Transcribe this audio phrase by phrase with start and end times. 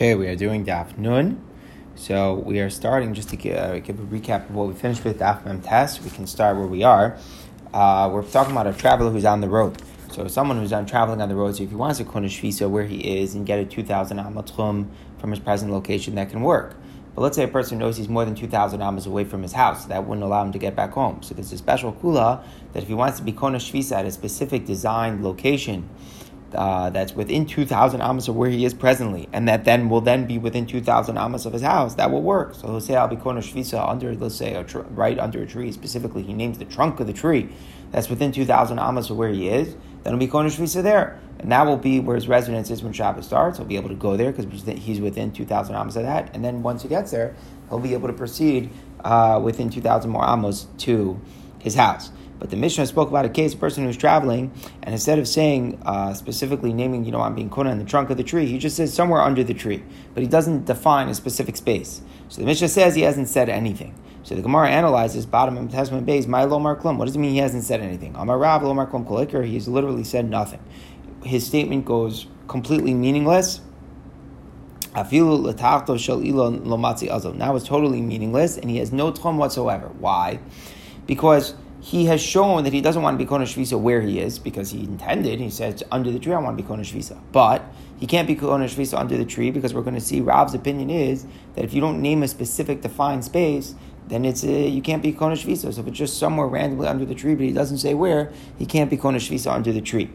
[0.00, 1.38] Okay, we are doing Daf Nun.
[1.94, 5.04] So we are starting just to give, uh, give a recap of what we finished
[5.04, 6.00] with Daf Mem Tes.
[6.00, 7.18] We can start where we are.
[7.74, 9.76] Uh, we're talking about a traveler who's on the road.
[10.10, 11.54] So someone who's on traveling on the road.
[11.54, 14.16] So if he wants to Kona Shvisa where he is and get a two thousand
[14.16, 16.76] amatchum from his present location, that can work.
[17.14, 19.84] But let's say a person knows he's more than 2,000 amas away from his house.
[19.86, 21.22] That wouldn't allow him to get back home.
[21.22, 22.42] So there's a special kula
[22.72, 25.90] that if he wants to be Kona Shvisa at a specific designed location,
[26.54, 30.26] uh, that's within 2,000 amas of where he is presently, and that then will then
[30.26, 32.54] be within 2,000 amas of his house, that will work.
[32.54, 35.72] So he'll say, I'll be Shvisa under, let's say, tr- right under a tree.
[35.72, 37.48] Specifically, he names the trunk of the tree
[37.90, 39.74] that's within 2,000 amas of where he is.
[40.02, 41.20] Then he'll be Shvisa there.
[41.38, 43.58] And that will be where his residence is when Shabbat starts.
[43.58, 46.34] He'll be able to go there because he's within 2,000 amas of that.
[46.34, 47.34] And then once he gets there,
[47.68, 48.70] he'll be able to proceed
[49.04, 51.18] uh, within 2,000 more amos to
[51.58, 52.10] his house.
[52.40, 54.50] But the Mishnah spoke about a case, a person who's traveling,
[54.82, 58.08] and instead of saying, uh, specifically naming, you know, I'm being kona in the trunk
[58.08, 59.84] of the tree, he just says somewhere under the tree.
[60.14, 62.00] But he doesn't define a specific space.
[62.30, 63.94] So the Mishnah says he hasn't said anything.
[64.22, 66.96] So the Gemara analyzes bottom of Tes Amud Beis, my lomar klum.
[66.96, 68.14] What does it mean he hasn't said anything?
[68.16, 69.46] Amar Rav lomar klum kolikar.
[69.46, 70.60] He's literally said nothing.
[71.22, 73.60] His statement goes completely meaningless.
[74.94, 75.12] Now it's
[77.66, 79.88] totally meaningless, and he has no tchum whatsoever.
[79.98, 80.40] Why?
[81.06, 84.38] Because he has shown that he doesn't want to be Kona Shvisa where he is
[84.38, 85.40] because he intended.
[85.40, 87.18] He said, under the tree, I want to be Kona Shvisa.
[87.32, 87.64] But
[87.98, 90.90] he can't be Kona Shvisa under the tree because we're going to see Rav's opinion
[90.90, 93.74] is that if you don't name a specific defined space,
[94.10, 95.72] then it's a, you can't be Kona Shvisa.
[95.72, 98.66] So if it's just somewhere randomly under the tree, but he doesn't say where, he
[98.66, 100.10] can't be Kona Shvisa under the tree.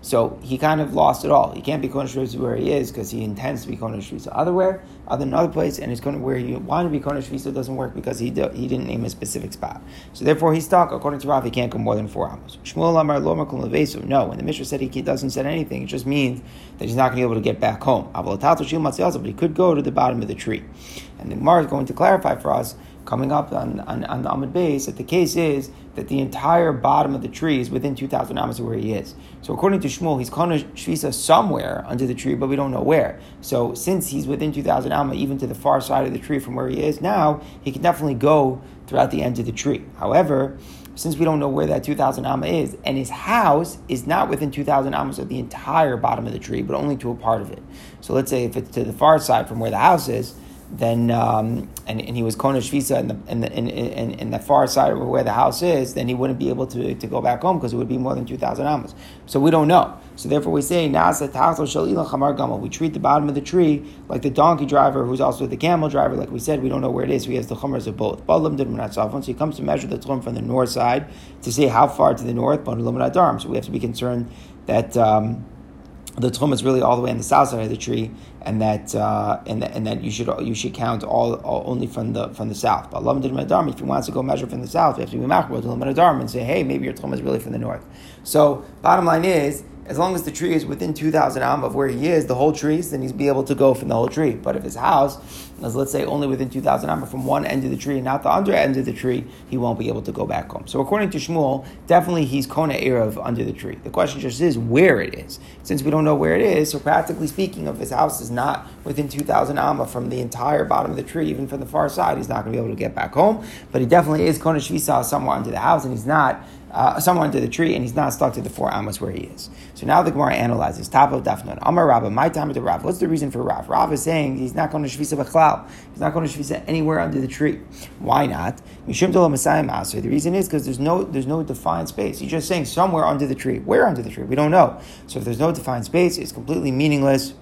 [0.00, 1.52] So he kind of lost it all.
[1.52, 4.82] He can't be Kodesh Shvisa where he is because he intends to be Shvisa otherwhere,
[5.08, 7.52] other than another place, and it's going to where he wanted to be Kodesh Shvisa
[7.52, 9.82] doesn't work because he do, he didn't name a specific spot.
[10.12, 10.92] So therefore he's stuck.
[10.92, 12.58] According to Rav, he can't go more than four amos.
[12.64, 13.34] Shmuel Amar Lo.
[13.34, 16.42] No, when the Mishnah said he doesn't say anything, it just means
[16.78, 18.08] that he's not going to be able to get back home.
[18.14, 20.64] But he could go to the bottom of the tree.
[21.18, 22.76] And the Gemara is going to clarify for us
[23.08, 26.72] coming up on, on, on the Amud Beis that the case is that the entire
[26.72, 29.14] bottom of the tree is within 2,000 amas of where he is.
[29.40, 32.82] So according to Shmuel, he's Kona Shvisa somewhere under the tree, but we don't know
[32.82, 33.18] where.
[33.40, 36.54] So since he's within 2,000 amma, even to the far side of the tree from
[36.54, 39.86] where he is now, he can definitely go throughout the end of the tree.
[39.96, 40.58] However,
[40.94, 44.50] since we don't know where that 2,000 amma is, and his house is not within
[44.50, 47.50] 2,000 ammas of the entire bottom of the tree, but only to a part of
[47.52, 47.62] it.
[48.02, 50.34] So let's say if it's to the far side from where the house is,
[50.70, 54.30] then um, and, and he was Kona Shvisa in the, in, the, in, in, in,
[54.30, 57.06] the far side of where the house is, then he wouldn't be able to, to
[57.06, 58.94] go back home because it would be more than 2,000 amas.
[59.24, 59.98] So we don't know.
[60.16, 60.88] So therefore we say.
[60.88, 65.88] We treat the bottom of the tree like the donkey driver who's also the camel
[65.88, 66.16] driver.
[66.16, 67.22] Like we said, we don't know where it is.
[67.22, 68.22] So he has the chumras of both.
[68.26, 71.06] So he comes to measure the tchum from the north side
[71.42, 74.30] to see how far to the north, so we have to be concerned
[74.66, 74.96] that.
[74.96, 75.46] Um,
[76.18, 78.10] the tchum is really all the way on the south side of the tree,
[78.42, 82.12] and that uh, and, and that you should you should count all, all, only from
[82.12, 82.90] the from the south.
[82.90, 85.62] But if he wants to go measure from the south, you have to be machbel
[85.62, 87.84] to and say, hey, maybe your tchum is really from the north.
[88.24, 91.88] So bottom line is as long as the tree is within 2,000 am of where
[91.88, 94.32] he is, the whole tree, then he's be able to go from the whole tree.
[94.32, 97.76] But if his house let's say, only within 2,000 amma from one end of the
[97.76, 100.26] tree and not the other end of the tree, he won't be able to go
[100.26, 100.66] back home.
[100.66, 103.78] So according to Shmuel, definitely he's Kona Erev under the tree.
[103.82, 105.40] The question just is where it is.
[105.62, 108.66] Since we don't know where it is, so practically speaking, if his house is not
[108.84, 112.16] within 2,000 amma from the entire bottom of the tree, even from the far side,
[112.16, 113.44] he's not going to be able to get back home.
[113.72, 117.24] But he definitely is Kona Shvisa somewhere under the house, and he's not uh, somewhere
[117.24, 119.50] under the tree, and he's not stuck to the four amos where he is.
[119.74, 121.58] So now the Gemara analyzes top of Daf Nun.
[121.62, 122.84] Amar Rabba, my time the Rav.
[122.84, 123.68] What's the reason for Rav?
[123.68, 125.16] Rav is saying he's not going to Shvisa
[125.48, 125.68] Bachlal.
[125.90, 127.60] He's not going to Shvisa anywhere under the tree.
[127.98, 128.60] Why not?
[128.86, 129.62] Messiah.
[129.62, 132.18] The reason is because there's no there's no defined space.
[132.18, 133.58] He's just saying somewhere under the tree.
[133.58, 134.24] Where under the tree?
[134.24, 134.80] We don't know.
[135.06, 137.34] So if there's no defined space, it's completely meaningless.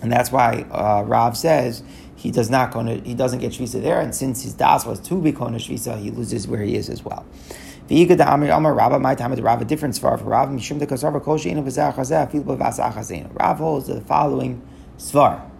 [0.00, 1.82] And that's why uh, Rav says
[2.14, 5.00] he does not going to, he doesn't get shvisa there, and since his das was
[5.00, 7.26] to be kona shvisa, he loses where he is as well.
[7.90, 7.96] My
[9.14, 9.32] time.
[13.32, 14.62] Rav holds the following
[14.98, 15.50] svar.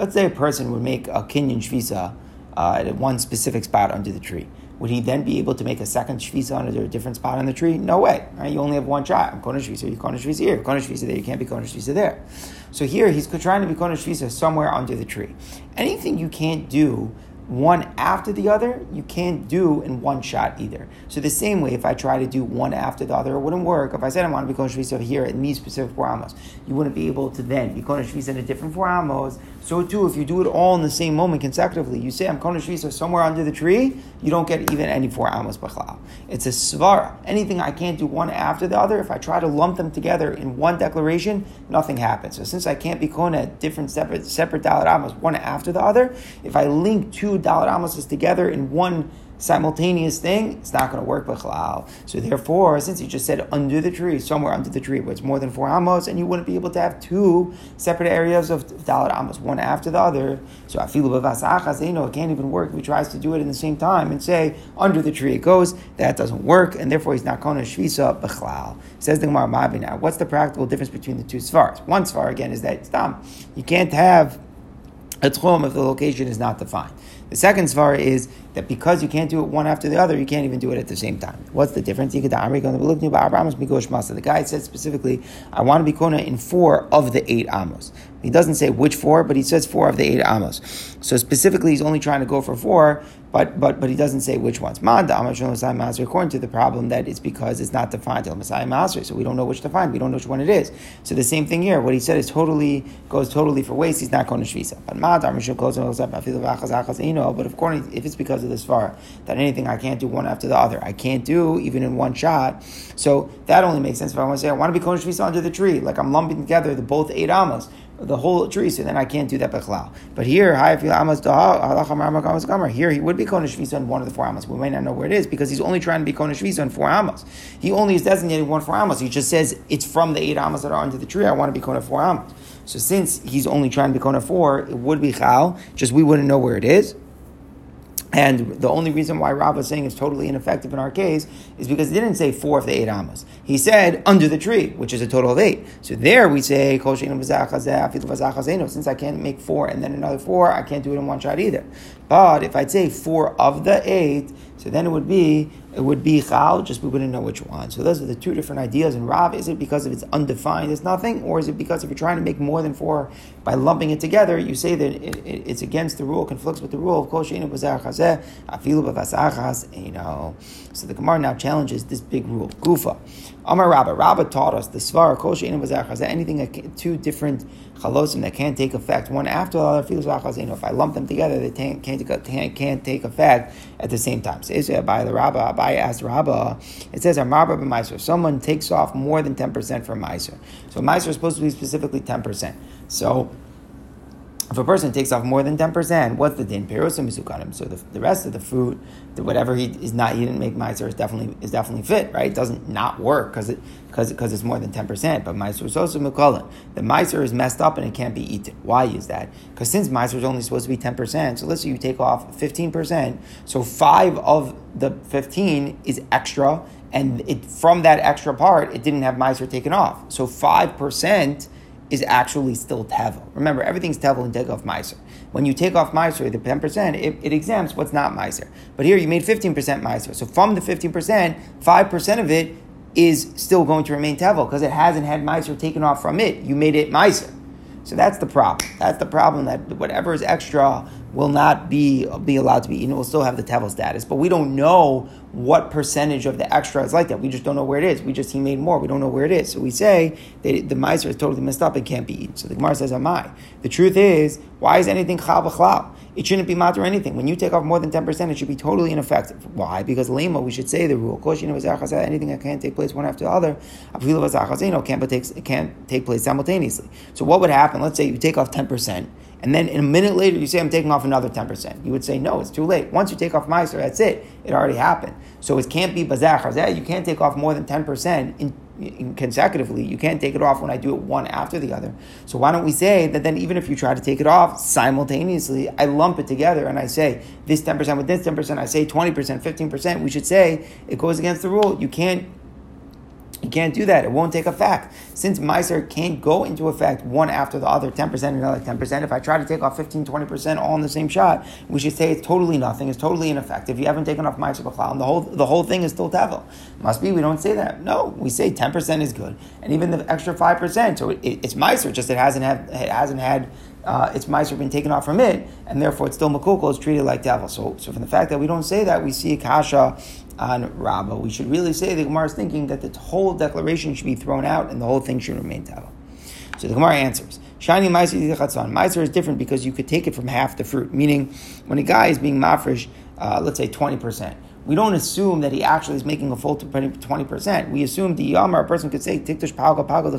[0.00, 2.16] Let's say a person would make a kinyan shvisa
[2.56, 4.46] uh, at one specific spot under the tree.
[4.78, 7.44] Would he then be able to make a second shvisa under a different spot on
[7.44, 7.76] the tree?
[7.76, 8.26] No way.
[8.32, 8.50] Right?
[8.50, 9.28] You only have one try.
[9.28, 10.62] I'm kona shvisa, you kona shvisa here.
[10.62, 12.24] Kona shvisa there, you can't be kona shvisa there.
[12.70, 15.34] So here he's trying to be kona shvisa somewhere under the tree.
[15.76, 17.14] Anything you can't do
[17.50, 20.86] one after the other, you can't do in one shot either.
[21.08, 23.64] So the same way, if I try to do one after the other, it wouldn't
[23.64, 23.92] work.
[23.92, 26.32] If I said I want to be Kona Shvisa here in these specific four amos,
[26.68, 29.40] you wouldn't be able to then be Kona Shvisa in a different four amos.
[29.62, 32.38] So too, if you do it all in the same moment consecutively, you say I'm
[32.38, 35.98] Kona Shvisa somewhere under the tree, you don't get even any four amos b'chlal.
[36.28, 37.16] It's a svara.
[37.24, 40.32] Anything I can't do one after the other, if I try to lump them together
[40.32, 42.36] in one declaration, nothing happens.
[42.36, 45.82] So since I can't be Kohen at different separate separate daled amos, one after the
[45.82, 46.14] other,
[46.44, 49.10] if I link two daled amos together in one
[49.40, 51.88] simultaneous thing, it's not going to work b'chalal.
[52.06, 55.22] So therefore, since you just said under the tree, somewhere under the tree, where it's
[55.22, 58.66] more than four amos, and you wouldn't be able to have two separate areas of
[58.66, 60.40] daled amos, one after the other.
[60.66, 63.48] So afilu b'vasachas, you know, it can't even work he tries to do it in
[63.48, 65.74] the same time and say under the tree it goes.
[65.96, 68.76] That doesn't work, and therefore he's not going to shvisa b'chalal.
[68.98, 69.96] Says the Gemara Mavi now.
[69.96, 71.84] What's the practical difference between the two svars?
[71.86, 73.22] One svar again is that it's dumb.
[73.56, 74.38] You can't have
[75.22, 76.92] a tchum if the location is not defined.
[77.30, 80.26] The second svar is that because you can't do it one after the other, you
[80.26, 81.44] can't even do it at the same time.
[81.52, 82.12] What's the difference?
[82.12, 82.20] The
[84.22, 85.22] guy said specifically,
[85.52, 87.92] I want to be kona in four of the eight amos.
[88.22, 90.60] He doesn't say which four, but he says four of the eight amos.
[91.00, 93.02] So specifically, he's only trying to go for four
[93.32, 94.78] but but but he doesn't say which ones.
[94.78, 99.22] According to the problem that it's because it's not defined till Messiah Master, so we
[99.22, 99.92] don't know which to find.
[99.92, 100.72] We don't know which one it is.
[101.04, 101.80] So the same thing here.
[101.80, 104.00] What he said is totally goes totally for waste.
[104.00, 104.78] He's not going to shvisa.
[107.36, 108.96] But of course, if it's because of this far
[109.26, 112.14] that anything I can't do one after the other, I can't do even in one
[112.14, 112.64] shot.
[112.96, 114.98] So that only makes sense if I want to say I want to be going
[114.98, 117.68] shvisa under the tree, like I'm lumping together the both eight amos
[118.00, 119.92] the whole tree, so then I can't do that bechlal.
[120.14, 120.56] But here,
[122.68, 124.48] here he would be kona shvisa on one of the four Amas.
[124.48, 126.62] We may not know where it is because he's only trying to be kona shvisa
[126.62, 127.24] on four Amas.
[127.60, 129.00] He only is designating one four Amas.
[129.00, 131.26] He just says it's from the eight Amas that are under the tree.
[131.26, 132.32] I want to be kona four Amas.
[132.64, 135.58] So since he's only trying to be kona four, it would be chal.
[135.74, 136.94] Just we wouldn't know where it is.
[138.12, 141.28] And the only reason why Rav is saying it's totally ineffective in our case
[141.58, 143.24] is because he didn't say four of the eight amos.
[143.44, 145.64] He said under the tree, which is a total of eight.
[145.82, 150.82] So there we say, since I can't make four and then another four, I can't
[150.82, 151.64] do it in one shot either.
[152.08, 156.02] But if I'd say four of the eight, so then it would be it would
[156.02, 157.70] be chal, just we wouldn't know which one.
[157.70, 159.34] So those are the two different ideas in Rav.
[159.34, 162.16] Is it because if it's undefined, it's nothing, or is it because if you're trying
[162.16, 163.10] to make more than four
[163.44, 166.72] by lumping it together, you say that it, it, it's against the rule, conflicts with
[166.72, 167.22] the rule of kol
[169.92, 170.36] know.
[170.72, 172.48] So the Gemara now challenges this big rule.
[172.48, 172.98] Gufa,
[173.44, 173.94] Amar Rabba.
[173.94, 175.36] Rabba taught us the svar kol
[176.02, 176.40] anything
[176.76, 177.44] two different
[177.80, 179.82] chalosim that can't take effect one after the other
[180.52, 184.42] If I lump them together, they can't, can't, take effect at the same time.
[184.42, 186.58] So by the Rabbah, by asked Rabbah,
[186.92, 190.36] it says Amar If someone takes off more than 10% from Meiser.
[190.70, 192.54] So Meiser is supposed to be specifically 10%.
[192.88, 193.30] So
[194.50, 196.66] if a person takes off more than 10%, what's the din?
[196.66, 197.54] Perosim misukanim.
[197.54, 198.80] So the, the rest of the food,
[199.14, 202.32] the, whatever he is not, he didn't make meiser is definitely is definitely fit, right?
[202.32, 205.24] It doesn't not work because it because because it's more than 10%.
[205.24, 206.50] But meiser is also mukalim.
[206.74, 208.56] The meiser is messed up and it can't be eaten.
[208.64, 209.32] Why is that?
[209.54, 212.36] Because since meiser is only supposed to be 10%, so let's say you take off
[212.36, 216.60] 15%, so five of the 15 is extra,
[216.92, 220.10] and it from that extra part, it didn't have meiser taken off.
[220.10, 221.48] So 5%
[221.90, 223.22] is actually still tevel.
[223.34, 224.96] Remember, everything's tevel and take off miser.
[225.32, 228.48] When you take off miser, the 10%, it, it exempts what's not miser.
[228.76, 230.14] But here you made 15% miser.
[230.14, 232.54] So from the 15%, 5% of it
[232.94, 236.42] is still going to remain tevel because it hasn't had miser taken off from it.
[236.42, 237.32] You made it miser.
[237.84, 238.70] So that's the problem.
[238.78, 242.92] That's the problem that whatever is extra will not be be allowed to be eaten.
[242.92, 246.52] It will still have the tevel status, but we don't know what percentage of the
[246.54, 247.20] extra is like that.
[247.20, 248.02] We just don't know where it is.
[248.02, 248.78] We just he made more.
[248.78, 249.52] We don't know where it is.
[249.52, 252.36] So we say that the miser is totally messed up and can't be eaten.
[252.36, 255.94] So the Gemara says, "Amai." The truth is, why is anything chal b'chlal?
[256.16, 257.14] It shouldn't be matter anything.
[257.16, 259.54] When you take off more than ten percent, it should be totally ineffective.
[259.54, 259.82] Why?
[259.82, 261.20] Because lema, we should say the rule.
[261.30, 263.56] Anything that can't take place one after the other,
[264.82, 266.88] can't take can't take place simultaneously.
[267.14, 267.80] So what would happen?
[267.80, 269.08] Let's say you take off ten percent
[269.42, 271.84] and then in a minute later you say I'm taking off another 10%.
[271.84, 272.92] You would say, no, it's too late.
[272.92, 274.26] Once you take off Meiser, that's it.
[274.44, 275.14] It already happened.
[275.40, 279.82] So it can't be Bazar You can't take off more than 10% in, in consecutively.
[279.82, 281.94] You can't take it off when I do it one after the other.
[282.26, 284.60] So why don't we say that then even if you try to take it off
[284.60, 288.84] simultaneously, I lump it together and I say this 10% with this 10%, I say
[288.84, 291.80] 20%, 15%, we should say it goes against the rule.
[291.80, 292.28] You can't
[293.42, 294.04] you can't do that.
[294.04, 294.94] It won't take effect.
[295.14, 299.12] Since Meiser can't go into effect one after the other, 10% and another 10%, if
[299.12, 302.10] I try to take off 15, 20% all in the same shot, we should say
[302.10, 303.78] it's totally nothing, it's totally ineffective.
[303.78, 306.42] You haven't taken off Meiser B'chlal, and the whole, the whole thing is still Tevel.
[306.80, 307.82] Must be, we don't say that.
[307.82, 309.36] No, we say 10% is good.
[309.62, 312.90] And even the extra 5%, so it, it, it's Meiser, just it hasn't had, it
[312.90, 313.48] hasn't had
[313.84, 317.04] uh, its have been taken off from it, and therefore it's still makukal, it's treated
[317.04, 317.48] like tevel.
[317.48, 319.98] So, so from the fact that we don't say that, we see kasha
[320.38, 321.16] on Rabbah.
[321.16, 324.44] We should really say the Gemara is thinking that the whole declaration should be thrown
[324.44, 325.90] out and the whole thing should remain tevel.
[326.58, 327.38] So the Gemara answers.
[327.58, 327.88] Shiny.
[327.88, 330.94] Meiser is different because you could take it from half the fruit.
[330.94, 331.34] Meaning,
[331.66, 334.34] when a guy is being mafresh, uh, let's say 20%,
[334.70, 337.70] we don't assume that he actually is making a full 20%.
[337.72, 340.12] We assume the Yamar, a person could say, Tiktush Palga Palga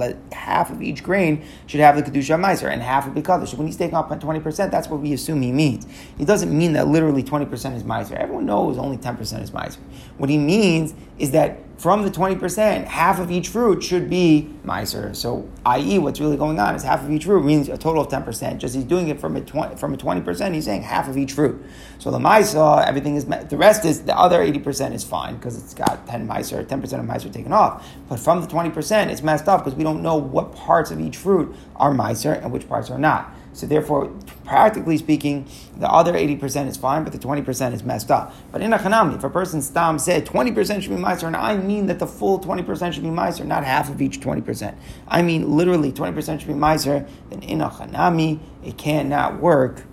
[0.00, 3.54] that half of each grain should have the Kedusha Meiser and half would be Kaddish.
[3.54, 5.86] When he's taking off 20%, that's what we assume he means.
[6.18, 8.16] He doesn't mean that literally 20% is Meiser.
[8.16, 9.78] Everyone knows only 10% is Meiser.
[10.18, 15.14] What he means is that from the 20%, half of each fruit should be Meiser.
[15.14, 18.08] So, i.e., what's really going on is half of each fruit means a total of
[18.08, 18.58] 10%.
[18.58, 21.32] Just he's doing it from a 20, from a 20%, he's saying half of each
[21.32, 21.62] fruit.
[21.98, 25.74] So the Meiser, everything is, the rest is, the other 80% is fine because it's
[25.74, 27.86] got 10 Meiser, 10% of Meiser taken off.
[28.08, 31.16] But from the 20%, it's messed up because we don't know what parts of each
[31.16, 33.34] fruit are Meiser and which parts are not.
[33.54, 34.12] So therefore,
[34.44, 35.46] practically speaking,
[35.78, 38.34] the other 80% is fine, but the 20% is messed up.
[38.50, 41.56] But in a chanami, if a person stam said 20% should be meiser, and I
[41.56, 44.74] mean that the full 20% should be meiser, not half of each 20%.
[45.06, 49.84] I mean literally 20% should be meiser, then in a chanami, it cannot work.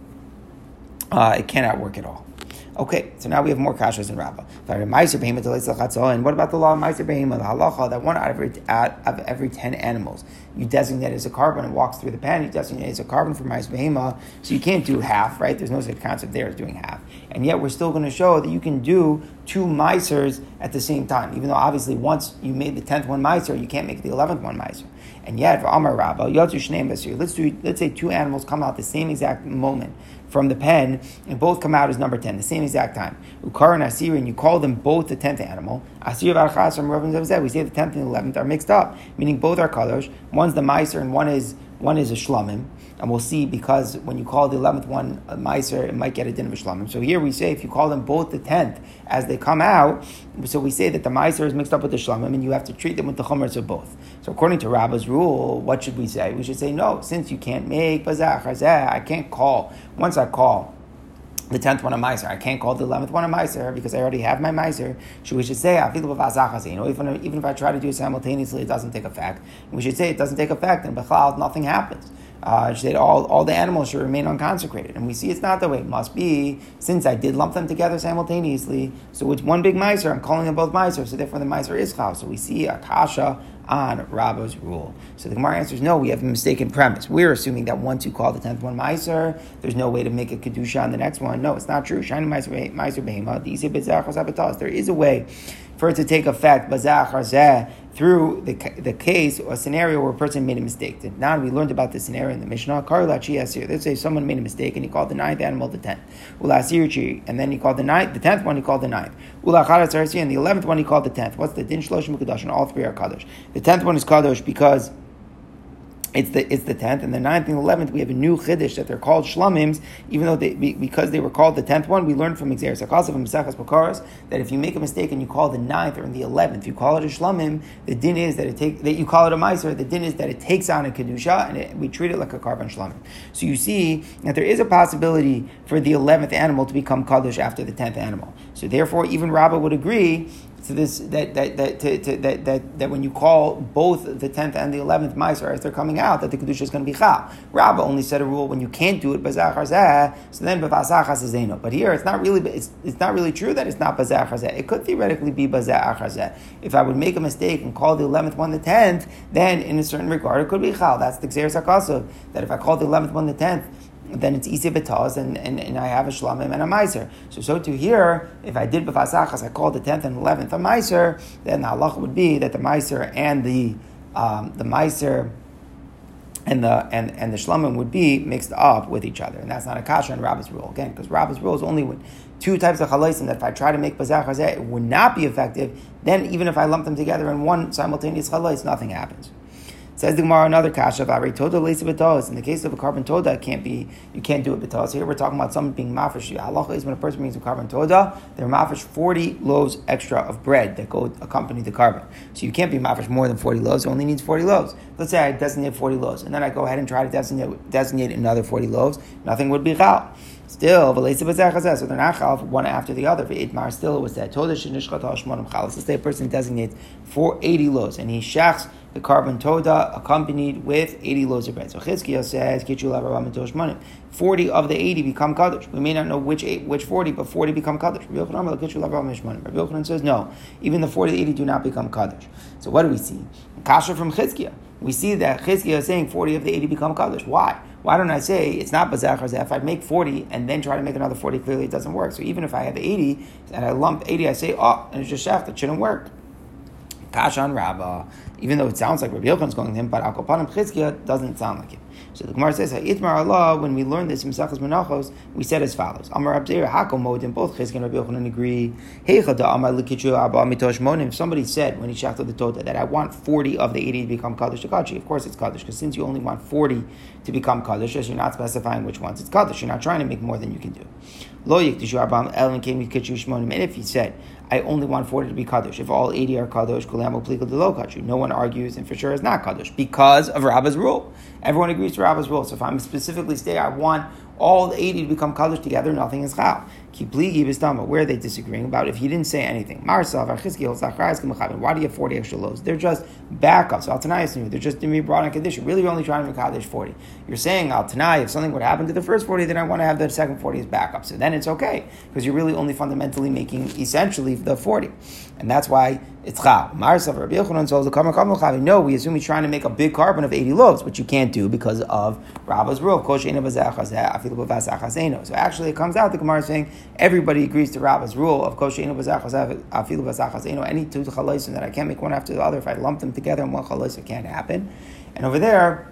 [1.12, 2.26] Uh, it cannot work at all.
[2.78, 4.46] Okay, so now we have more kashas in Rabbah.
[4.70, 8.64] And what about the law of Meiser Behema, the halacha that one out of every,
[8.70, 10.24] out of every 10 animals
[10.56, 13.36] you designate as a korban and walks through the pen, you designate as a korban
[13.36, 15.58] for Meiser Behema, so you can't do half, right?
[15.58, 17.02] There's no such concept there as doing half.
[17.32, 20.80] And yet we're still going to show that you can do two Meisers at the
[20.80, 24.02] same time, even though obviously once you made the 10th one Meiser, you can't make
[24.02, 24.86] the 11th one Meiser.
[25.26, 29.10] And yet, for Amar Rabbah, let's do, let's say two animals come out the same
[29.10, 29.94] exact moment
[30.32, 33.18] from the pen, and both come out as number 10, the same exact time.
[33.44, 35.84] Ukar and Asir, and you call them both the 10th animal.
[36.02, 39.70] Asir Varchas from we say the 10th and 11th are mixed up, meaning both are
[39.70, 40.10] colors.
[40.32, 42.66] One's the Meiser and one is one is a Shlamim.
[43.02, 46.28] And we'll see because when you call the 11th one a Meiser, it might get
[46.28, 46.88] a din of Shlamim.
[46.88, 50.06] So here we say if you call them both the 10th as they come out,
[50.46, 52.64] so we say that the Meiser is mixed up with the Shlamim and you have
[52.66, 53.98] to treat them with the Chumras of both.
[54.22, 56.32] So according to Rabbah's rule, what should we say?
[56.34, 59.74] We should say, no, since you can't make Bazah, I can't call.
[59.98, 60.76] Once I call,
[61.50, 62.28] the tenth one a miser.
[62.28, 64.96] I can't call the eleventh one a miser because I already have my miser.
[65.24, 68.62] So we should say you know, even, even if I try to do it simultaneously,
[68.62, 69.42] it doesn't take effect.
[69.72, 72.10] We should say it doesn't take effect, and bechal nothing happens.
[72.44, 74.96] Uh, she said all, all the animals should remain unconsecrated.
[74.96, 75.80] And we see it's not the way.
[75.80, 80.12] It must be, since I did lump them together simultaneously, so it's one big miser,
[80.12, 82.16] I'm calling them both miser, so therefore the miser is chal.
[82.16, 84.94] So we see a kasha on Rabba's rule.
[85.16, 87.10] So the Gemara answers, no, we have a mistaken premise.
[87.10, 90.32] We're assuming that once you call the tenth one Meiser, there's no way to make
[90.32, 91.42] a Kedusha on the next one.
[91.42, 92.02] No, it's not true.
[92.02, 95.26] Shiny Meiser Behema, the there is a way
[95.82, 96.70] for it to take effect,
[97.94, 101.04] through the, the case or scenario where a person made a mistake.
[101.18, 102.86] Now we learned about this scenario in the Mishnah.
[102.88, 106.00] Let's say someone made a mistake and he called the ninth animal the tenth.
[106.40, 109.16] And then he called the ninth, the tenth one he called the ninth.
[109.44, 111.36] And the eleventh one he called the tenth.
[111.40, 112.44] What's the din shloshim kadosh?
[112.44, 113.26] And all three are kadosh.
[113.54, 114.92] The tenth one is kadosh because
[116.14, 117.92] it's the it's the tenth and the ninth and eleventh.
[117.92, 121.30] We have a new chiddush that they're called shlamims, even though they because they were
[121.30, 122.06] called the tenth one.
[122.06, 125.22] We learned from Xeris Akasav and Mesachas Bechoros that if you make a mistake and
[125.22, 127.62] you call the ninth or the eleventh, you call it a shlamim.
[127.86, 129.76] The din is that it take that you call it a meiser.
[129.76, 132.34] The din is that it takes on a kedusha and it, we treat it like
[132.34, 132.98] a korban shlamim.
[133.32, 137.40] So you see that there is a possibility for the eleventh animal to become kaddish
[137.40, 138.34] after the tenth animal.
[138.54, 140.30] So therefore, even Rabbah would agree
[140.64, 144.30] to this that that that, to, to, that, that, that when you call both the
[144.30, 146.92] tenth and the eleventh meiser as they're coming out, that the kedusha is going to
[146.92, 147.32] be chal.
[147.52, 151.32] Rabbah only said a rule when you can't do it bazachar so then bavasachas is
[151.32, 151.58] zeno.
[151.58, 154.44] But here it's not really it's, it's not really true that it's not bazachar.
[154.44, 156.38] It could theoretically be bazachar.
[156.62, 159.80] If I would make a mistake and call the eleventh one the tenth, then in
[159.80, 160.98] a certain regard it could be chal.
[160.98, 162.08] That's the xeris hakasov.
[162.34, 163.66] That if I call the eleventh one the tenth
[164.14, 167.10] then it's easy betaz, and, and, and I have a shlamim and a meiser.
[167.30, 170.58] So, so to here, if I did b'fasachas, I called the 10th and 11th a
[170.58, 173.76] meiser, then the halacha would be that the meiser and the,
[174.16, 175.32] um, the meiser
[176.46, 179.66] and the and, and the shlamim would be mixed up with each other, and that's
[179.66, 182.04] not a kasha in Rabbah's rule again, because Rabbah's rule is only with
[182.40, 185.16] two types of chalaisim that if I try to make bazar chazeh, it would not
[185.16, 185.80] be effective.
[186.04, 189.32] Then even if I lump them together in one simultaneous chalais, nothing happens.
[189.96, 191.04] Says the Gemara another kasha.
[191.04, 191.10] In
[192.36, 194.94] the case of a korban toda, it can't be you can't do it betos.
[194.94, 196.36] Here we're talking about someone being mafish.
[196.36, 200.42] Halacha is when a person brings a korban toda, they're mafish forty loaves extra of
[200.42, 202.04] bread that go accompany the korban.
[202.34, 203.86] So you can't be mafish more than forty loaves.
[203.86, 204.74] It only needs forty loaves.
[204.98, 207.70] Let's say I designate forty loaves, and then I go ahead and try to designate
[207.70, 208.98] designate another forty loaves.
[209.24, 210.12] Nothing would be chal.
[210.52, 213.26] Still, so they're not chal one after the other.
[213.26, 218.20] Itmar, still it was said, Let's say a person designates for 80 loaves, and he
[218.20, 221.72] shachs the korban toda accompanied with 80 loaves of bread.
[221.72, 222.64] So Chizkiah says,
[224.12, 225.70] 40 of the 80 become kaddish.
[225.70, 228.06] We may not know which eight, which 40, but 40 become kaddish.
[228.10, 230.30] Rabbi Yochanan says, no,
[230.62, 232.28] even the 40 80 do not become kaddish.
[232.60, 233.24] So what do we see?
[233.64, 234.52] Kasha from Chizkiah.
[234.82, 237.26] We see that Chizkiah is saying 40 of the 80 become kaddish.
[237.26, 237.58] Why?
[237.82, 240.84] Why don't I say it's not bazach If I make 40 and then try to
[240.84, 242.12] make another 40, clearly it doesn't work.
[242.12, 245.10] So even if I have 80 and I lump 80, I say, oh, and it's
[245.10, 246.10] just shaft, it shouldn't work.
[247.12, 248.06] Kashan Rabbah,
[248.40, 251.06] even though it sounds like Rabbi Yochanan is going to him, but Al Kapanim Chizkiah
[251.06, 251.82] doesn't sound like him.
[252.14, 255.62] So the Gemara says, Itmar Allah, when we learned this in Mesachas Menachos, we said
[255.62, 256.10] as follows.
[256.14, 258.74] Amar Abdeir Hakom and both Chizkiah and Rabbi Yochanan agree.
[259.08, 261.08] Amar Likitru Abba Mitosh Monim.
[261.08, 264.02] If somebody said when he shachted the Tota that I want 40 of the 80
[264.02, 266.84] to become Kaddish to of course it's Kaddish, because since you only want 40
[267.24, 269.62] to become Kaddish, you're not specifying which ones it's Kaddish.
[269.62, 270.86] You're not trying to make more than you can do.
[271.46, 273.54] Lo Yiktishu Abba El and Came Shmonim.
[273.54, 274.14] And if he said,
[274.52, 275.80] I only want 40 to be Kaddish.
[275.80, 277.72] If all 80 are Kaddish, Kulam Plikal de Lo.
[278.06, 281.14] No one argues and for sure is not Kaddish because of Rabba's rule.
[281.42, 282.44] Everyone agrees to Rabba's rule.
[282.44, 284.06] So if I'm specifically saying I want
[284.38, 286.66] all 80 to become Kaddish together, nothing is Chal.
[286.94, 288.88] Where are they disagreeing about?
[288.88, 292.62] If he didn't say anything, Why do you have 40 extra loaves?
[292.62, 293.06] They're just
[293.40, 293.88] backups.
[293.88, 295.66] Al They're just to be brought in condition.
[295.66, 296.94] Really, you're only trying to make Kaddish 40.
[297.28, 299.82] You're saying Al Tanai, if something would happen to the first 40, then I want
[299.82, 301.06] to have the second 40 as backup.
[301.06, 304.92] So then it's okay because you're really only fundamentally making essentially the 40,
[305.40, 306.72] and that's why it's chal.
[306.76, 309.94] Marsav Rabbi Yochanan so the karma No, we assume he's trying to make a big
[309.94, 313.04] korban of 80 loaves, which you can't do because of Rabba's rule.
[313.04, 313.14] So
[315.34, 320.68] actually, it comes out the Gemara saying everybody agrees to Rabba's rule of kosher afilu
[320.68, 322.58] Any two chalosim that I can't make one after the other.
[322.58, 324.70] If I lump them together in one chalos, it can't happen.
[325.16, 325.88] And over there.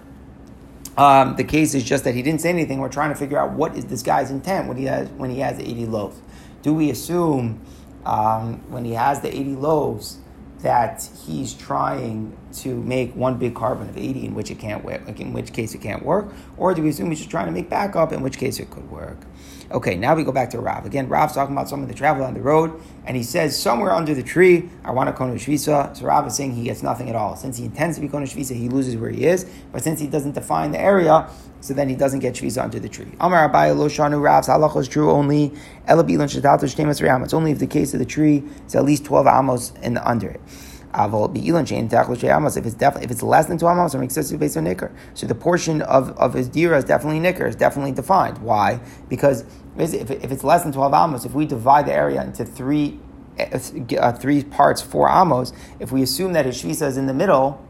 [0.96, 2.80] Um, the case is just that he didn't say anything.
[2.80, 5.38] We're trying to figure out what is this guy's intent when he has when he
[5.38, 6.20] has 80 loaves.
[6.62, 7.60] Do we assume
[8.04, 10.18] um, when he has the 80 loaves
[10.62, 15.08] that he's trying to make one big korban of 80 in which it can't work,
[15.18, 17.70] in which case it can't work, or do we assume he's just trying to make
[17.70, 19.18] backup in which case it could work?
[19.72, 20.84] Okay, now we go back to Rav.
[20.84, 24.16] Again, Rav's talking about someone that travel on the road, and he says, somewhere under
[24.16, 25.96] the tree, I want to Kona Shvisa.
[25.96, 27.36] So Rav is saying he gets nothing at all.
[27.36, 30.08] Since he intends to be Kona Shvisa, he loses where he is, but since he
[30.08, 33.12] doesn't define the area, so then he doesn't get Shvisa under the tree.
[33.20, 35.52] Amar Abai Lo Shanu Rav's halach is true only,
[35.86, 40.30] It's only if the case of the tree is at least 12 amos the under
[40.30, 40.40] it.
[40.92, 44.90] If it's definitely if it's less than two amos, or excessive based on nicker.
[45.14, 48.38] So the portion of, of his dira is definitely nicker, is definitely defined.
[48.38, 48.80] Why?
[49.08, 49.44] Because
[49.78, 52.98] if, if it's less than twelve amos, if we divide the area into three
[53.38, 57.64] uh three parts, four amos, if we assume that his shvisa is in the middle,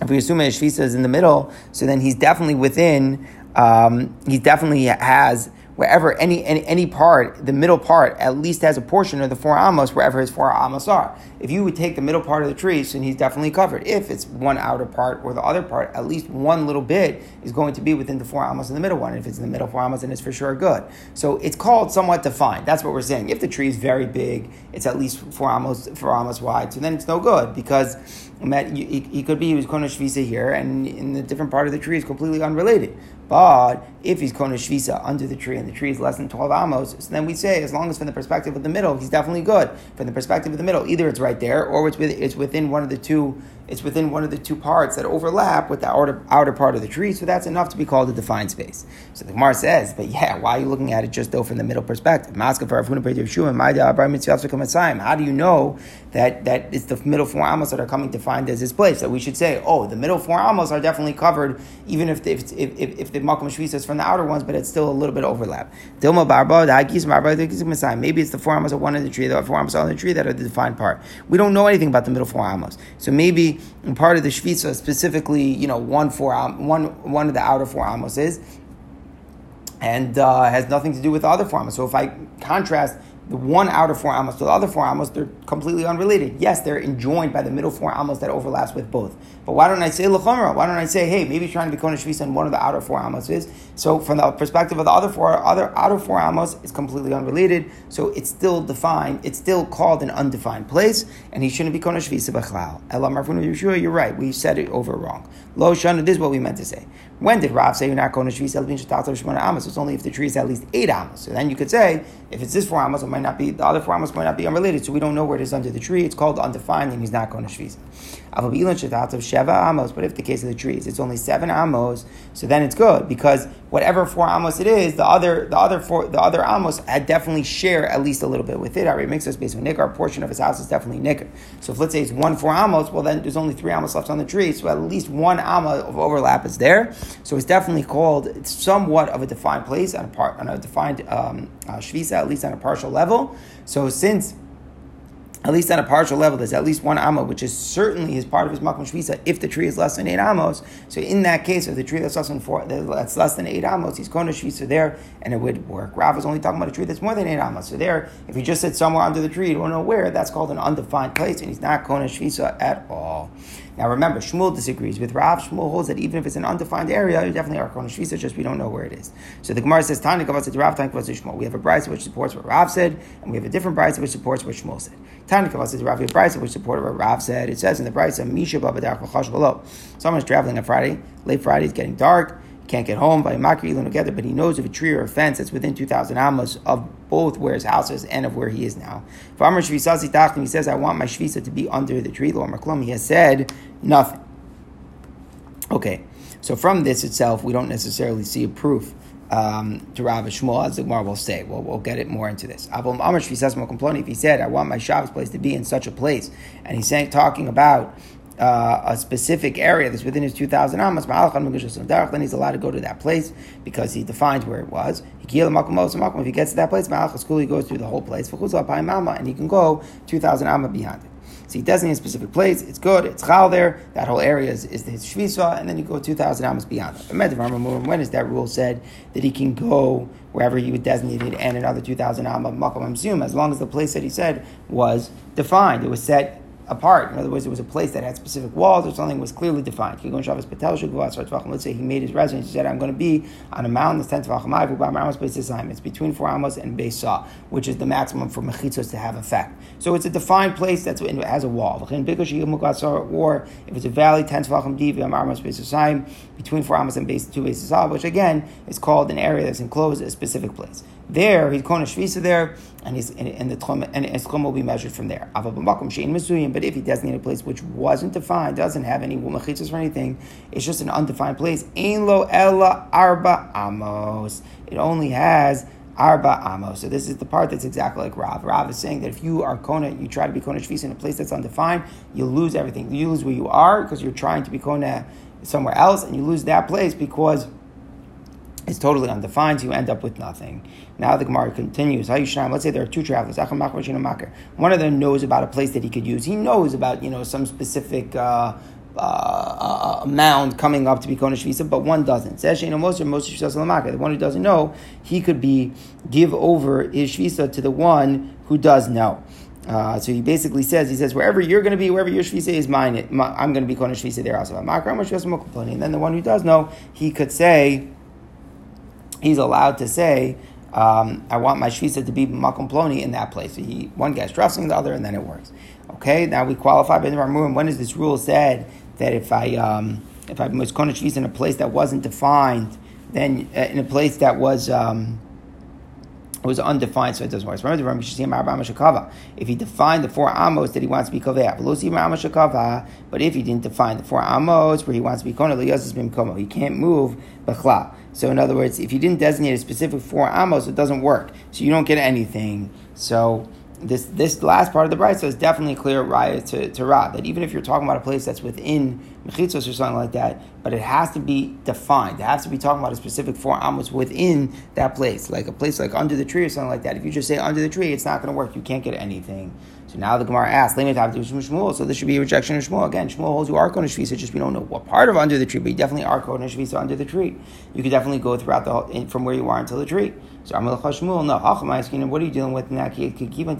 [0.00, 3.26] if we assume his shvisa is in the middle, so then he's definitely within.
[3.54, 5.50] Um, he definitely has
[5.82, 9.34] wherever any, any, any part, the middle part at least has a portion of the
[9.34, 11.18] four amos wherever his four amos are.
[11.40, 13.84] If you would take the middle part of the tree, then he's definitely covered.
[13.84, 17.50] If it's one outer part or the other part, at least one little bit is
[17.50, 19.10] going to be within the four amos in the middle one.
[19.10, 20.84] And if it's in the middle four amos, then it's for sure good.
[21.14, 22.64] So it's called somewhat defined.
[22.64, 23.30] That's what we're saying.
[23.30, 26.72] If the tree is very big, it's at least four amos, four amos wide.
[26.72, 27.96] So then it's no good because
[28.38, 31.78] he could be he was kona shvisa here, and in the different part of the
[31.80, 32.96] tree is completely unrelated.
[33.32, 36.50] But if he's kona shvisa under the tree and the tree is less than twelve
[36.52, 39.08] amos, so then we say as long as from the perspective of the middle, he's
[39.08, 39.70] definitely good.
[39.96, 42.68] From the perspective of the middle, either it's right there or it's, with, it's within
[42.68, 45.88] one of the two it's within one of the two parts that overlap with the
[45.88, 48.84] outer, outer part of the tree, so that's enough to be called a defined space.
[49.14, 51.58] So the Gemara says, but yeah, why are you looking at it just though from
[51.58, 52.36] the middle perspective?
[52.36, 55.78] How do you know
[56.12, 59.00] that, that it's the middle four amos that are coming defined as this place?
[59.00, 62.52] That we should say, oh, the middle four amos are definitely covered, even if if,
[62.52, 64.92] if, if, if the Makam Shvisa is from the outer ones, but it's still a
[64.92, 65.72] little bit overlap.
[66.00, 66.08] Maybe
[68.22, 70.12] it's the four amos of one of the tree, the four amos on the tree
[70.12, 71.00] that are the defined part.
[71.28, 72.78] We don't know anything about the middle four amos.
[72.98, 77.34] So maybe and part of the shvisa specifically, you know, one four one one of
[77.34, 78.40] the outer four amos is,
[79.80, 81.74] and uh, has nothing to do with the other four amos.
[81.74, 82.98] So if I contrast
[83.28, 86.40] the one outer four amos to the other four amos, they're completely unrelated.
[86.40, 89.14] Yes, they're enjoined by the middle four amos that overlaps with both.
[89.44, 90.54] But why don't I say lechomra?
[90.54, 92.62] Why don't I say, hey, maybe trying to be kona shvisa and one of the
[92.62, 96.18] outer four amos is so from the perspective of the other four other outer four
[96.20, 97.70] amos, it's completely unrelated.
[97.90, 99.20] So it's still defined.
[99.24, 102.80] It's still called an undefined place, and he shouldn't be kona shvisa b'chlal.
[102.90, 104.16] Elam Yeshua, you're right.
[104.16, 105.28] We said it over wrong.
[105.56, 106.04] Lo shana.
[106.04, 106.86] This is what we meant to say.
[107.18, 109.66] When did Rav say you're not kona shvisa elvin shetatzar shmona amos?
[109.66, 111.20] It's only if the tree is at least eight amos.
[111.20, 113.64] So then you could say if it's this four amos, it might not be the
[113.64, 114.84] other four amos might not be unrelated.
[114.84, 117.12] So we don't know where it is under the tree, it's called undefined and he's
[117.12, 117.78] not going to shvisa.
[119.32, 122.62] Sheva amos, but if the case of the trees, it's only seven amos, so then
[122.62, 126.42] it's good because whatever four amos it is, the other the other four the other
[126.42, 128.86] amos had definitely share at least a little bit with it.
[128.86, 129.82] Already makes us based on nicker.
[129.82, 131.28] A portion of his house is definitely nicker.
[131.60, 134.08] So if let's say it's one four amos, well then there's only three amos left
[134.08, 136.94] on the tree, so at least one amma of overlap is there.
[137.24, 140.56] So it's definitely called it's somewhat of a defined place on a part on a
[140.56, 143.36] defined um, uh, shvisa, at least on a partial level.
[143.66, 144.34] So since
[145.44, 148.24] at least on a partial level, there's at least one amo, which is certainly is
[148.24, 150.62] part of his makom shvisa if the tree is less than eight amos.
[150.88, 153.64] So in that case, if the tree that's less than four, that's less than eight
[153.64, 155.96] amos, he's to shvisa there, and it would work.
[155.96, 157.68] Rav is only talking about a tree that's more than eight amos.
[157.68, 160.30] So there, if he just said somewhere under the tree, you don't know where, that's
[160.30, 163.30] called an undefined place, and he's not to shvisa at all.
[163.76, 165.40] Now remember, Shmuel disagrees with Rav.
[165.40, 168.36] Shmuel holds that even if it's an undefined area, you definitely are Kona Shvisa, just
[168.36, 169.12] we don't know where it is.
[169.40, 171.36] So the Gemara says, Tani Kavasa to Rav, Tani Kavasa Shmuel.
[171.36, 173.98] We have a Brisa which supports what Rav said, and we have a different Brisa
[173.98, 174.94] which supports what Shmuel said.
[175.26, 177.48] Tani Kavasa to Rav, we have a Brisa which supports what Rav said.
[177.48, 179.62] It says in the Brisa, Misha Below.
[179.98, 184.10] Someone's traveling on Friday, late Friday, it's getting dark can't get home by Makri together,
[184.10, 187.36] but he knows of a tree or a fence that's within 2,000 amos of both
[187.36, 189.04] where his house is and of where he is now.
[189.34, 192.32] If Amr He says, I want my Shvisa to be under the tree.
[192.32, 194.20] He has said nothing.
[195.70, 196.02] Okay,
[196.40, 198.94] so from this itself, we don't necessarily see a proof
[199.30, 201.42] um, to Rav Shmuel, as the Gemara will say.
[201.42, 202.70] We'll, we'll get it more into this.
[202.72, 206.30] If he said, I want my Shabbos place to be in such a place,
[206.64, 207.98] and he's saying, talking about
[208.42, 212.80] uh, a specific area that's within his 2,000 amas, then he's allowed to go to
[212.80, 215.04] that place because he defined where it was.
[215.22, 219.46] If he gets to that place, he goes through the whole place, and he can
[219.46, 221.10] go 2,000 amma behind it.
[221.46, 224.64] So he designates a specific place, it's good, it's chal there, that whole area is,
[224.64, 227.86] is his shvisa, and then you go 2,000 amas beyond that.
[227.86, 231.56] When is that rule said that he can go wherever he would designate it and
[231.56, 235.90] another 2,000 amma makom as long as the place that he said was defined, it
[235.90, 237.12] was set apart.
[237.12, 239.62] In other words, it was a place that had specific walls or something was clearly
[239.62, 239.98] defined.
[240.02, 242.46] Let's say he made his residence.
[242.46, 245.70] He said, "I'm going to be on a mountain that's ten tvachim.
[245.70, 249.60] It's between four amos and Beisah, which is the maximum for mechitzos to have effect.
[249.78, 251.86] So it's a defined place that's it has a wall.
[253.12, 254.96] Or if it's a valley, ten tvachim deep,
[256.36, 260.02] between four amos and base two bases which again is called an area that's enclosed
[260.02, 260.84] a specific place.
[261.12, 264.62] There, he's kona shvisa there, and he's and, the tchum and his tchum will be
[264.62, 265.30] measured from there.
[265.34, 270.18] But if he designated a place which wasn't defined, doesn't have any mechitzas or anything,
[270.52, 271.66] it's just an undefined place.
[271.76, 274.40] Ein lo ella arba amos.
[274.66, 275.66] It only has
[275.98, 276.80] arba amos.
[276.80, 278.42] So this is the part that's exactly like Rav.
[278.42, 280.92] Rav is saying that if you are kona, you try to be kona shvisa in
[280.92, 282.90] a place that's undefined, you lose everything.
[282.94, 285.04] You lose where you are because you're trying to be kona
[285.42, 287.48] somewhere else, and you lose that place because
[288.66, 290.66] it's totally undefined, so you end up with nothing.
[290.98, 292.08] Now the Gemara continues.
[292.08, 293.36] Let's say there are two travelers.
[293.36, 296.24] One of them knows about a place that he could use.
[296.24, 298.56] He knows about you know some specific uh,
[298.96, 302.38] uh, mound coming up to be Kona Shvisa, but one doesn't.
[302.38, 305.72] The one who doesn't know, he could be
[306.10, 309.22] give over his Shvisa to the one who does know.
[309.66, 312.52] Uh, so he basically says, he says, wherever you're going to be, wherever your shvisa
[312.52, 314.56] is mine, I'm going to be kona shvisa there also.
[314.56, 317.86] And then the one who does know, he could say,
[319.22, 320.36] he's allowed to say,
[320.72, 323.54] um, I want my shvisa to be makom ploni in that place.
[323.54, 325.52] So he, one guy's trusting the other, and then it works.
[325.90, 327.54] Okay, now we qualify by the Ramurim.
[327.54, 331.28] When is this rule said that if I um, if I was shvisa in a
[331.28, 332.76] place that wasn't defined,
[333.12, 335.20] then uh, in a place that was um,
[336.42, 337.62] it was undefined, so it doesn't work.
[337.62, 339.12] Remember the Rambam Shakava.
[339.36, 341.56] If he defined the four amos that he wants to be kovea,
[343.10, 345.56] but if he didn't define the four amos where he wants to be kona,
[346.36, 347.94] he can't move b'chla.
[348.12, 351.30] So in other words, if you didn't designate a specific four amos, it doesn't work.
[351.52, 352.70] So you don't get anything.
[352.94, 353.48] So
[353.82, 357.26] this this last part of the brisa is definitely clear riot to, to Rav, that
[357.26, 360.72] even if you're talking about a place that's within mechitzos or something like that, but
[360.72, 362.20] it has to be defined.
[362.20, 365.52] It has to be talking about a specific four amos within that place, like a
[365.52, 366.96] place like under the tree or something like that.
[366.96, 368.56] If you just say under the tree, it's not going to work.
[368.56, 369.54] You can't get anything.
[369.92, 372.86] So now the Gemara asks, so this should be a rejection of Shmuel.
[372.86, 375.36] Again, Shmuel holds you are Kona Shvisa, just we don't know what part of under
[375.36, 377.36] the tree, but you definitely are Kona Shvisa under the tree.
[377.74, 380.14] You could definitely go throughout the whole, from where you are until the tree.
[380.44, 383.12] So Amalach Shmuel, no, Hacham what are you dealing with in that case?
[383.20, 383.50] You're dealing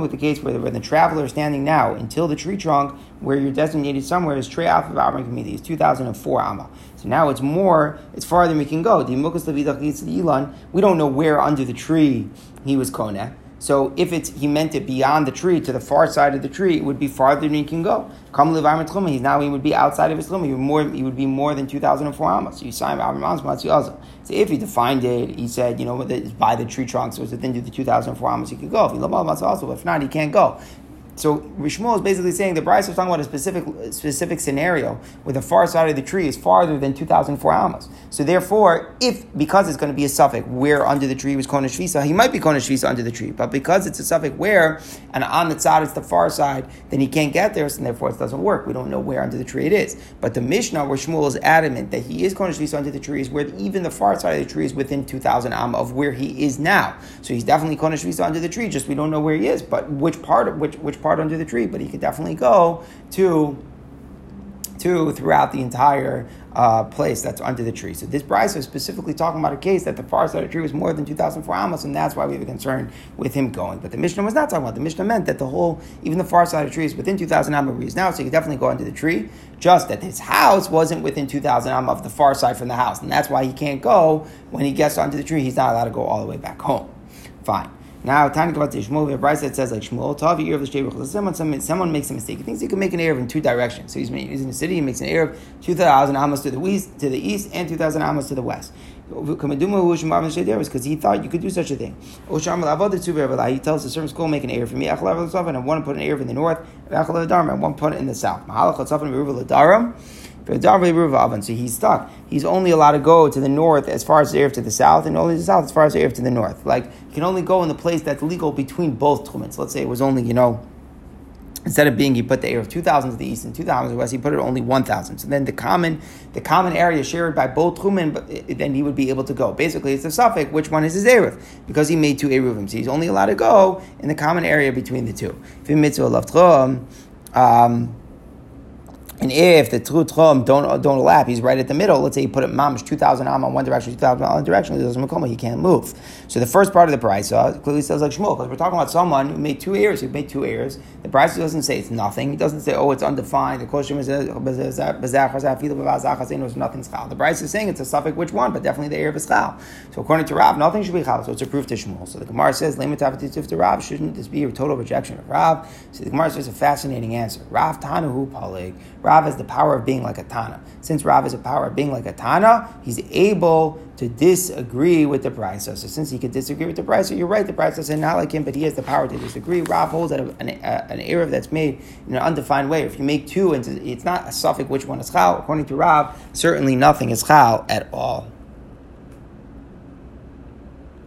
[0.00, 2.98] with the case where the, where the traveler is standing now until the tree trunk
[3.20, 6.68] where you're designated somewhere is Trey Alpha Avram Committee, it's 2004 Amma.
[6.96, 9.04] So now it's more, it's farther than we can go.
[9.04, 12.28] We don't know where under the tree
[12.64, 13.36] he was Koneh.
[13.62, 16.48] So if it's he meant it beyond the tree to the far side of the
[16.48, 18.10] tree, it would be farther than he can go.
[18.32, 18.64] Come live
[19.12, 20.48] He's now he would be outside of his limit.
[20.48, 22.60] He would more he would be more than two thousand and four amos.
[22.60, 25.96] You sign So if he defined it, he said, you know,
[26.40, 28.72] by the tree trunk, so it's within the two thousand and four amos, he could
[28.72, 28.86] go.
[28.86, 30.60] If he also, but if not, he can't go.
[31.14, 34.94] So Rishmuel is basically saying the Brisa was talking about a specific specific scenario
[35.24, 37.88] where the far side of the tree is farther than 2,004 amos.
[38.10, 41.46] So therefore, if because it's going to be a safek where under the tree was
[41.46, 43.30] Kona Shvisa, he might be Kona Shvisa under the tree.
[43.30, 44.80] But because it's a safek where
[45.12, 48.10] and on the side it's the far side, then he can't get there, and therefore
[48.10, 48.66] it doesn't work.
[48.66, 49.96] We don't know where under the tree it is.
[50.20, 53.20] But the Mishnah where Shmuel is adamant that he is Kona Shvisa under the tree
[53.20, 56.12] is where even the far side of the tree is within 2,000 am of where
[56.12, 56.96] he is now.
[57.20, 58.68] So he's definitely Kona Shvisa under the tree.
[58.68, 61.36] Just we don't know where he is, but which part of which which part under
[61.36, 63.58] the tree, but he could definitely go to
[64.82, 67.94] to throughout the entire uh, place that's under the tree.
[67.94, 70.52] So this Brisa is specifically talking about a case that the far side of the
[70.52, 73.52] tree was more than 2,004 amos, and that's why we have a concern with him
[73.52, 73.78] going.
[73.78, 74.74] But the Mishnah was not talking about.
[74.74, 77.16] The Mishnah meant that the whole, even the far side of the tree is within
[77.16, 79.28] 2,000 amos now, so he could definitely go under the tree.
[79.60, 83.00] Just that his house wasn't within 2,000 amos of the far side from the house,
[83.00, 85.42] and that's why he can't go when he gets onto the tree.
[85.42, 86.92] He's not allowed to go all the way back home.
[87.44, 87.70] Fine.
[88.04, 89.06] Now, go to Shmuel.
[89.06, 90.66] We have that says like Shmuel, Tavi ear of the
[91.06, 92.38] Someone, someone makes a mistake.
[92.38, 93.92] He thinks he can make an Erev in two directions.
[93.92, 94.74] So he's, he's in the city.
[94.74, 97.76] He makes an Erev two thousand amos to the east, to the east, and two
[97.76, 98.72] thousand amos to the west.
[99.08, 101.94] Because he thought you could do such a thing.
[102.00, 105.04] He tells the servants, "Go make an erev for me." And to
[105.84, 106.58] put an erev in the north.
[106.90, 108.42] And to put it in the south.
[110.46, 112.10] So he's stuck.
[112.28, 114.70] He's only allowed to go to the north as far as the Erev to the
[114.70, 116.66] south, and only the south as far as the Erev to the north.
[116.66, 119.58] Like, you can only go in the place that's legal between both Tchumins.
[119.58, 120.60] Let's say it was only, you know,
[121.64, 123.90] instead of being he put the area of 2000 to the east and 2000 to
[123.90, 126.00] the west he put it only 1000 so then the common
[126.32, 128.14] the common area shared by both Truman,
[128.48, 131.04] then he would be able to go basically it's a safek which one is his
[131.04, 134.44] eruv because he made two eruvim so he's only allowed to go in the common
[134.44, 136.80] area between the two if he mitzvah
[137.34, 137.94] um,
[139.22, 142.00] and if the true tchum don't don't overlap, he's right at the middle.
[142.00, 144.38] Let's say you put it mamish two thousand am on one direction, two thousand on
[144.38, 144.74] the direction.
[144.74, 145.94] He doesn't He can't move.
[146.26, 148.76] So the first part of the price uh, clearly says like Shmuel because we're talking
[148.76, 150.00] about someone who made two ears.
[150.00, 150.80] Who made two ears.
[151.04, 152.32] The price doesn't say it's nothing.
[152.32, 153.62] He doesn't say oh it's undefined.
[153.62, 154.78] The question is uh, there's
[156.56, 157.08] nothing schal.
[157.08, 159.56] The price is saying it's a safek which one, but definitely the ear of schal.
[159.94, 161.22] So according to Rav, nothing should be chal.
[161.22, 162.08] So it's a proof to Shmuel.
[162.08, 163.84] So the Gemara says lematav to Rav.
[163.84, 165.68] Shouldn't this be a total rejection of Rav?
[165.92, 167.40] So the Gemara says a fascinating answer.
[167.50, 168.74] Rav Tanahu Palig.
[169.02, 170.60] Rav has the power of being like a Tana.
[170.80, 175.22] Since Rav has a power of being like a Tana, he's able to disagree with
[175.22, 175.66] the price.
[175.66, 178.32] So since he could disagree with the price, you're right, the price is not like
[178.32, 179.60] him, but he has the power to disagree.
[179.60, 182.82] Rav holds that an, uh, an Erev that's made in an undefined way.
[182.82, 185.76] If you make two, and it's not a safek which one is chal, according to
[185.76, 188.28] Rav, certainly nothing is chal at all.